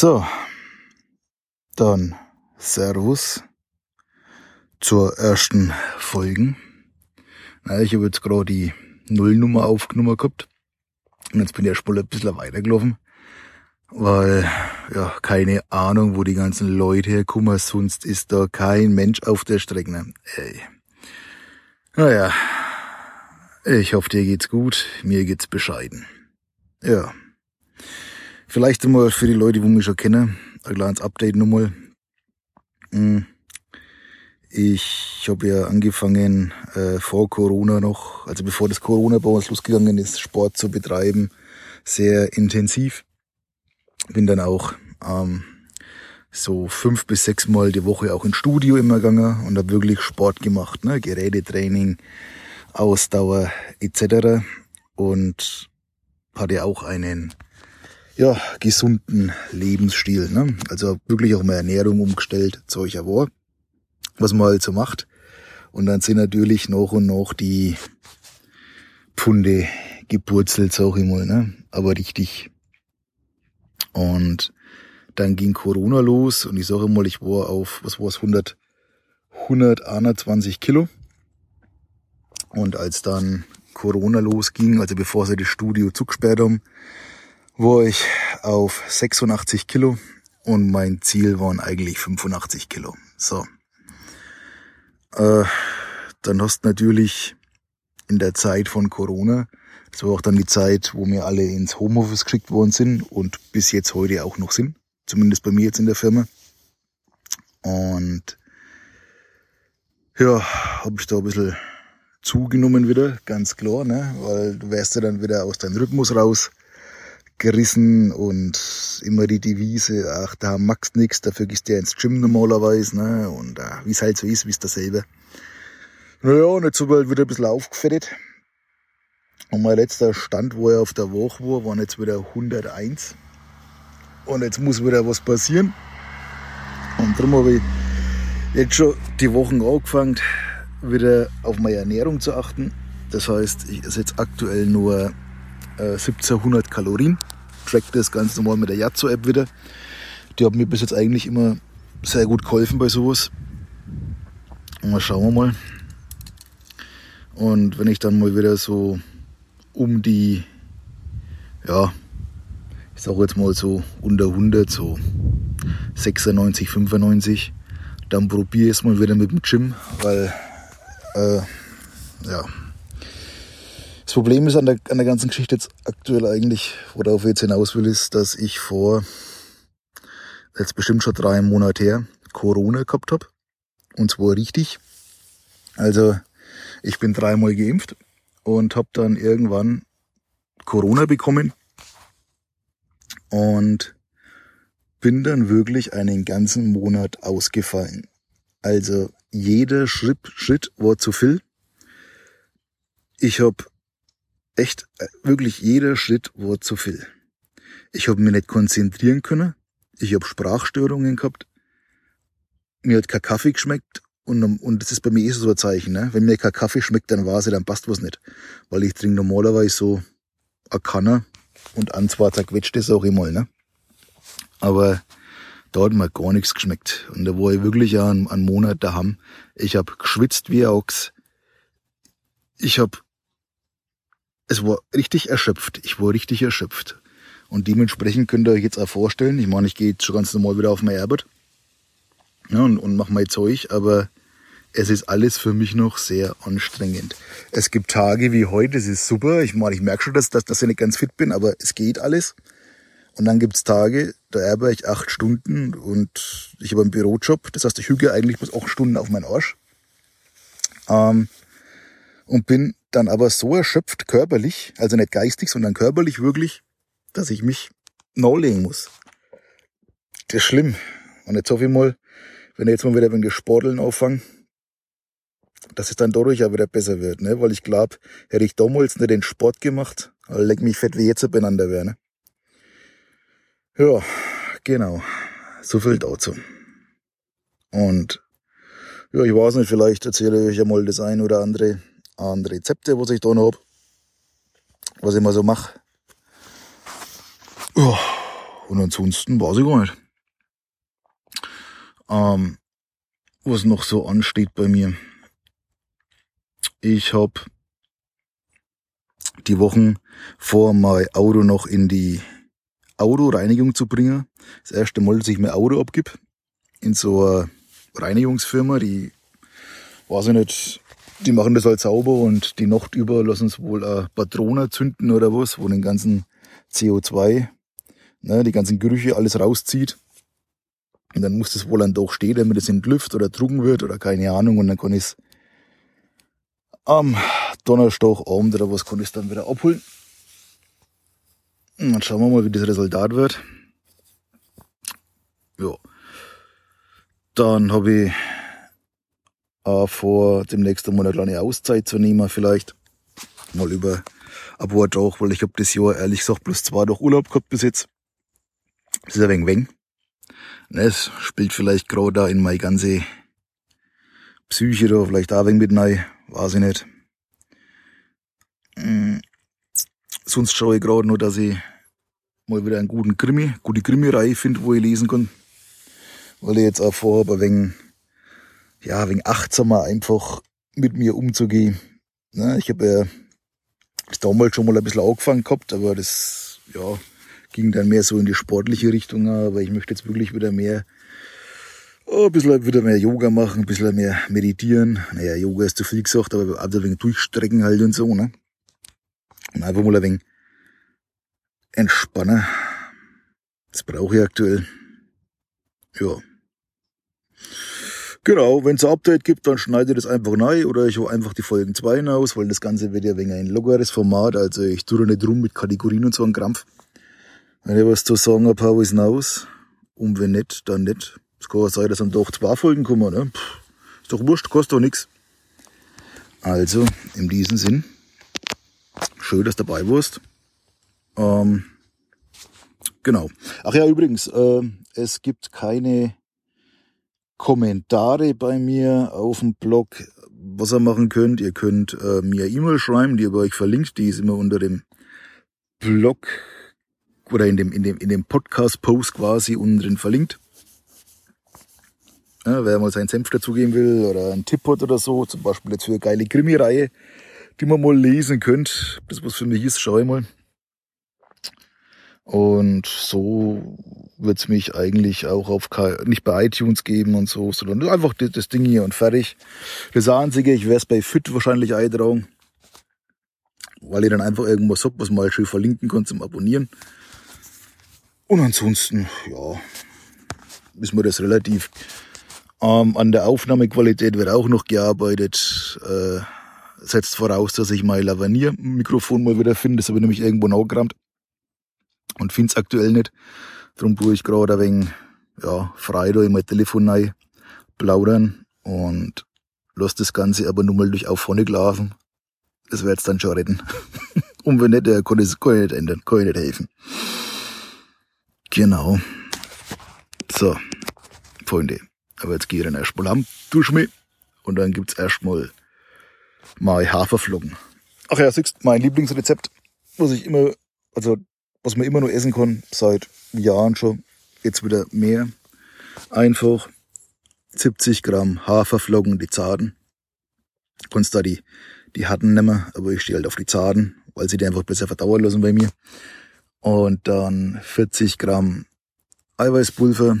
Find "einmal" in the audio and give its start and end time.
28.84-29.12, 290.60-290.84, 350.88-351.06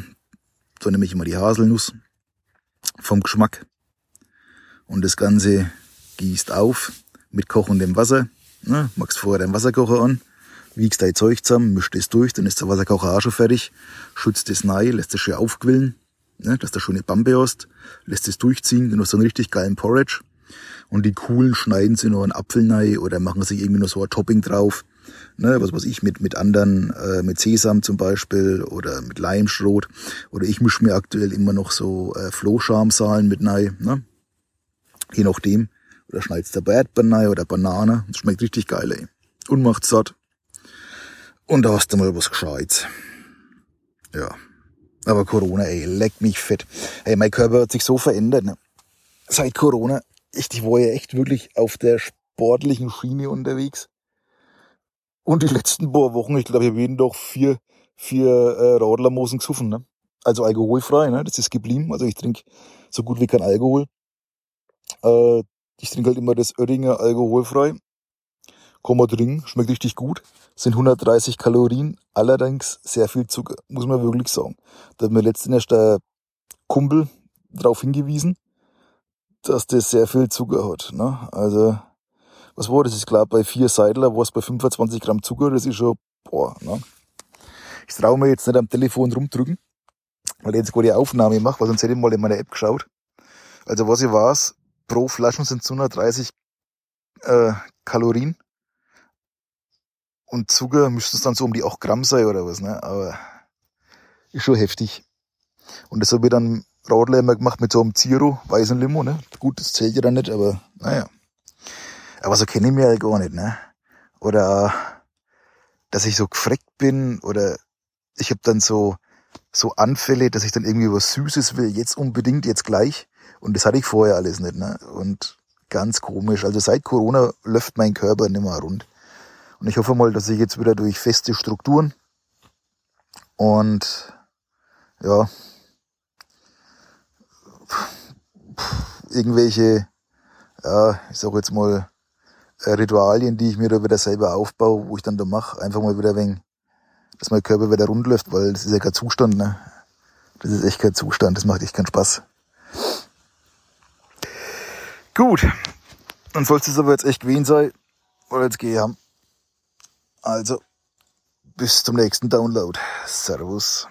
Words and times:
Da 0.80 0.90
nehme 0.90 1.04
ich 1.04 1.12
immer 1.12 1.24
die 1.24 1.36
Haselnuss 1.36 1.92
vom 2.98 3.20
Geschmack. 3.20 3.66
Und 4.86 5.04
das 5.04 5.16
Ganze 5.16 5.70
gießt 6.16 6.52
auf 6.52 6.92
mit 7.30 7.48
kochendem 7.48 7.96
Wasser. 7.96 8.28
Ne, 8.62 8.90
machst 8.96 9.18
vorher 9.18 9.38
deinen 9.38 9.54
Wasserkocher 9.54 10.00
an 10.00 10.20
wiegst 10.74 11.02
dein 11.02 11.14
Zeug 11.14 11.44
zusammen, 11.44 11.74
mischt 11.74 11.94
es 11.94 12.08
durch, 12.08 12.32
dann 12.32 12.46
ist 12.46 12.60
der 12.60 12.68
Wasserkocher 12.68 13.16
auch 13.16 13.20
schon 13.20 13.32
fertig, 13.32 13.72
schützt 14.14 14.50
es 14.50 14.66
rein, 14.68 14.92
lässt 14.92 15.14
es 15.14 15.20
schön 15.20 15.34
aufquillen, 15.34 15.96
ne, 16.38 16.58
dass 16.58 16.70
du 16.70 16.80
schöne 16.80 17.02
Bambe 17.02 17.38
hast, 17.38 17.68
lässt 18.04 18.28
es 18.28 18.38
durchziehen, 18.38 18.90
dann 18.90 19.00
hast 19.00 19.12
du 19.12 19.16
einen 19.16 19.24
richtig 19.24 19.50
geilen 19.50 19.76
Porridge. 19.76 20.20
Und 20.88 21.06
die 21.06 21.12
coolen 21.12 21.54
schneiden 21.54 21.96
sie 21.96 22.10
noch 22.10 22.24
einen 22.24 22.32
Apfel 22.32 22.70
rein 22.70 22.98
oder 22.98 23.20
machen 23.20 23.42
sich 23.42 23.60
irgendwie 23.60 23.80
noch 23.80 23.88
so 23.88 24.02
ein 24.02 24.10
Topping 24.10 24.40
drauf. 24.40 24.84
Ne, 25.36 25.60
was 25.60 25.72
weiß 25.72 25.84
ich, 25.84 26.02
mit, 26.02 26.20
mit 26.20 26.36
anderen, 26.36 26.90
äh, 26.90 27.22
mit 27.22 27.40
Sesam 27.40 27.82
zum 27.82 27.96
Beispiel 27.96 28.62
oder 28.62 29.00
mit 29.00 29.18
Leimschrot. 29.18 29.88
Oder 30.30 30.46
ich 30.46 30.60
mische 30.60 30.84
mir 30.84 30.94
aktuell 30.94 31.32
immer 31.32 31.52
noch 31.52 31.70
so 31.70 32.14
äh, 32.14 32.30
Flohschamsalen 32.30 33.28
mit 33.28 33.44
rein. 33.46 33.76
Ne? 33.80 34.02
Je 35.14 35.24
nachdem. 35.24 35.68
Oder 36.08 36.22
schneidest 36.22 36.56
du 36.56 36.60
Erdbeeren 36.60 37.28
oder 37.28 37.44
Banane. 37.44 38.04
Das 38.08 38.18
schmeckt 38.18 38.42
richtig 38.42 38.66
geil, 38.66 38.92
ey. 38.92 39.06
Und 39.48 39.62
macht 39.62 39.86
satt. 39.86 40.14
Und 41.50 41.62
da 41.62 41.72
hast 41.72 41.92
du 41.92 41.96
mal 41.96 42.14
was 42.14 42.30
Gescheites. 42.30 42.86
Ja. 44.14 44.36
Aber 45.04 45.24
Corona, 45.24 45.64
ey, 45.64 45.84
leck 45.84 46.20
mich 46.20 46.38
fett. 46.38 46.64
Ey, 47.04 47.16
mein 47.16 47.32
Körper 47.32 47.62
hat 47.62 47.72
sich 47.72 47.82
so 47.82 47.98
verändert, 47.98 48.44
ne? 48.44 48.54
Seit 49.26 49.56
Corona. 49.56 50.00
Ich, 50.30 50.46
ich 50.52 50.62
war 50.62 50.78
ja 50.78 50.90
echt 50.90 51.16
wirklich 51.16 51.48
auf 51.56 51.76
der 51.76 51.98
sportlichen 51.98 52.88
Schiene 52.88 53.28
unterwegs. 53.28 53.88
Und 55.24 55.42
die 55.42 55.48
letzten 55.48 55.90
paar 55.90 56.14
Wochen, 56.14 56.36
ich 56.36 56.44
glaube, 56.44 56.66
ich 56.66 56.70
habe 56.70 56.82
jeden 56.82 56.96
Tag 56.96 57.16
vier, 57.16 57.58
für 57.96 58.56
äh, 58.56 58.84
Radlermosen 58.84 59.40
gesoffen, 59.40 59.70
ne? 59.70 59.84
Also 60.22 60.44
alkoholfrei, 60.44 61.10
ne? 61.10 61.24
Das 61.24 61.36
ist 61.36 61.50
geblieben. 61.50 61.92
Also 61.92 62.04
ich 62.04 62.14
trinke 62.14 62.42
so 62.90 63.02
gut 63.02 63.18
wie 63.18 63.26
kein 63.26 63.42
Alkohol. 63.42 63.86
Äh, 65.02 65.42
ich 65.80 65.90
trinke 65.90 66.10
halt 66.10 66.18
immer 66.18 66.36
das 66.36 66.56
Oettinger 66.56 67.00
alkoholfrei. 67.00 67.74
Kann 68.82 68.96
man 68.96 69.08
trinken, 69.08 69.46
schmeckt 69.46 69.70
richtig 69.70 69.94
gut. 69.94 70.22
Sind 70.56 70.72
130 70.72 71.38
Kalorien, 71.38 71.98
allerdings 72.14 72.80
sehr 72.82 73.08
viel 73.08 73.26
Zucker, 73.26 73.56
muss 73.68 73.86
man 73.86 74.02
wirklich 74.02 74.28
sagen. 74.28 74.56
Da 74.96 75.06
hat 75.06 75.12
mir 75.12 75.20
letztens 75.20 75.66
der 75.66 75.98
Kumpel 76.66 77.08
darauf 77.50 77.80
hingewiesen, 77.80 78.36
dass 79.42 79.66
das 79.66 79.90
sehr 79.90 80.06
viel 80.06 80.28
Zucker 80.28 80.70
hat. 80.70 80.90
Ne? 80.92 81.28
Also, 81.32 81.78
was 82.56 82.68
war 82.68 82.84
das? 82.84 82.96
Ich 82.96 83.06
glaube, 83.06 83.26
bei 83.26 83.44
vier 83.44 83.68
Seidler 83.68 84.14
war 84.14 84.22
es 84.22 84.30
bei 84.30 84.40
25 84.40 85.00
Gramm 85.00 85.22
Zucker, 85.22 85.50
das 85.50 85.66
ist 85.66 85.76
schon, 85.76 85.96
boah, 86.24 86.54
ne? 86.60 86.80
Ich 87.88 87.96
traue 87.96 88.18
mir 88.18 88.28
jetzt 88.28 88.46
nicht 88.46 88.56
am 88.56 88.68
Telefon 88.68 89.12
rumdrücken, 89.12 89.58
weil 90.42 90.54
ich 90.54 90.58
jetzt 90.58 90.72
gerade 90.72 90.88
die 90.88 90.92
Aufnahme 90.92 91.40
mache, 91.40 91.60
weil 91.60 91.66
sonst 91.66 91.82
hätte 91.82 91.94
ich 91.94 91.98
mal 91.98 92.12
in 92.12 92.20
meiner 92.20 92.38
App 92.38 92.50
geschaut. 92.50 92.86
Also 93.66 93.88
was 93.88 94.00
ich 94.00 94.12
weiß, 94.12 94.54
pro 94.86 95.08
Flaschen 95.08 95.44
sind 95.44 95.62
es 95.62 95.70
130 95.70 96.30
äh, 97.22 97.52
Kalorien. 97.84 98.36
Und 100.30 100.50
Zucker 100.50 100.90
müsste 100.90 101.16
es 101.16 101.22
dann 101.22 101.34
so 101.34 101.44
um 101.44 101.52
die 101.52 101.64
8 101.64 101.80
Gramm 101.80 102.04
sein 102.04 102.24
oder 102.26 102.46
was, 102.46 102.60
ne? 102.60 102.82
Aber 102.82 103.18
ist 104.32 104.44
schon 104.44 104.54
heftig. 104.54 105.04
Und 105.88 106.00
das 106.00 106.12
habe 106.12 106.26
ich 106.26 106.30
dann 106.30 106.64
Radler 106.88 107.18
immer 107.18 107.34
gemacht 107.34 107.60
mit 107.60 107.72
so 107.72 107.80
einem 107.80 107.94
Zero, 107.94 108.40
weißen 108.46 108.78
Limo, 108.78 109.02
ne? 109.02 109.18
Gut, 109.38 109.58
das 109.58 109.72
zählt 109.72 109.94
ja 109.94 110.00
dann 110.00 110.14
nicht, 110.14 110.30
aber 110.30 110.60
naja. 110.76 111.08
Aber 112.22 112.36
so 112.36 112.46
kenne 112.46 112.68
ich 112.68 112.72
mich 112.72 112.84
halt 112.84 113.00
gar 113.00 113.18
nicht, 113.18 113.32
ne? 113.32 113.56
Oder 114.20 114.72
dass 115.90 116.06
ich 116.06 116.16
so 116.16 116.28
gefreckt 116.28 116.78
bin 116.78 117.18
oder 117.20 117.56
ich 118.16 118.30
habe 118.30 118.40
dann 118.42 118.60
so 118.60 118.96
so 119.52 119.72
Anfälle, 119.72 120.30
dass 120.30 120.44
ich 120.44 120.52
dann 120.52 120.64
irgendwie 120.64 120.92
was 120.92 121.12
Süßes 121.12 121.56
will, 121.56 121.68
jetzt 121.76 121.96
unbedingt, 121.96 122.46
jetzt 122.46 122.64
gleich. 122.64 123.08
Und 123.40 123.54
das 123.54 123.66
hatte 123.66 123.78
ich 123.78 123.84
vorher 123.84 124.16
alles 124.16 124.38
nicht, 124.40 124.54
ne? 124.54 124.78
Und 124.94 125.38
ganz 125.68 126.00
komisch. 126.00 126.44
Also 126.44 126.60
seit 126.60 126.84
Corona 126.84 127.32
läuft 127.42 127.78
mein 127.78 127.94
Körper 127.94 128.28
nicht 128.28 128.42
mehr 128.42 128.58
rund. 128.58 128.86
Und 129.60 129.68
ich 129.68 129.76
hoffe 129.76 129.94
mal, 129.94 130.12
dass 130.12 130.28
ich 130.28 130.38
jetzt 130.38 130.58
wieder 130.58 130.74
durch 130.74 130.98
feste 130.98 131.34
Strukturen 131.34 131.92
und 133.36 134.12
ja, 135.02 135.28
irgendwelche, 139.10 139.86
ja, 140.64 141.00
ich 141.10 141.18
sag 141.18 141.34
jetzt 141.34 141.52
mal, 141.52 141.90
äh, 142.62 142.70
Ritualien, 142.70 143.36
die 143.36 143.50
ich 143.50 143.58
mir 143.58 143.68
da 143.68 143.82
wieder 143.82 143.98
selber 143.98 144.34
aufbaue, 144.34 144.88
wo 144.88 144.96
ich 144.96 145.02
dann 145.02 145.16
da 145.16 145.24
mache, 145.24 145.60
einfach 145.60 145.82
mal 145.82 145.98
wieder 145.98 146.16
wegen, 146.16 146.42
dass 147.18 147.30
mein 147.30 147.42
Körper 147.42 147.70
wieder 147.70 147.86
rund 147.86 148.06
läuft, 148.06 148.32
weil 148.32 148.52
das 148.52 148.64
ist 148.64 148.72
ja 148.72 148.78
kein 148.78 148.94
Zustand, 148.94 149.36
ne? 149.36 149.58
Das 150.40 150.50
ist 150.50 150.64
echt 150.64 150.78
kein 150.78 150.94
Zustand, 150.94 151.36
das 151.36 151.44
macht 151.44 151.62
echt 151.62 151.74
keinen 151.74 151.86
Spaß. 151.86 152.22
Gut, 155.14 155.46
dann 156.32 156.46
soll 156.46 156.60
es 156.60 156.78
aber 156.78 156.92
jetzt 156.92 157.04
echt 157.04 157.20
gewesen 157.20 157.44
sein, 157.44 157.72
oder 158.30 158.44
jetzt 158.44 158.58
gehe 158.58 158.80
haben. 158.80 158.96
Also, 160.22 160.60
bis 161.56 161.82
zum 161.82 161.96
nächsten 161.96 162.28
Download. 162.28 162.78
Servus. 163.06 163.88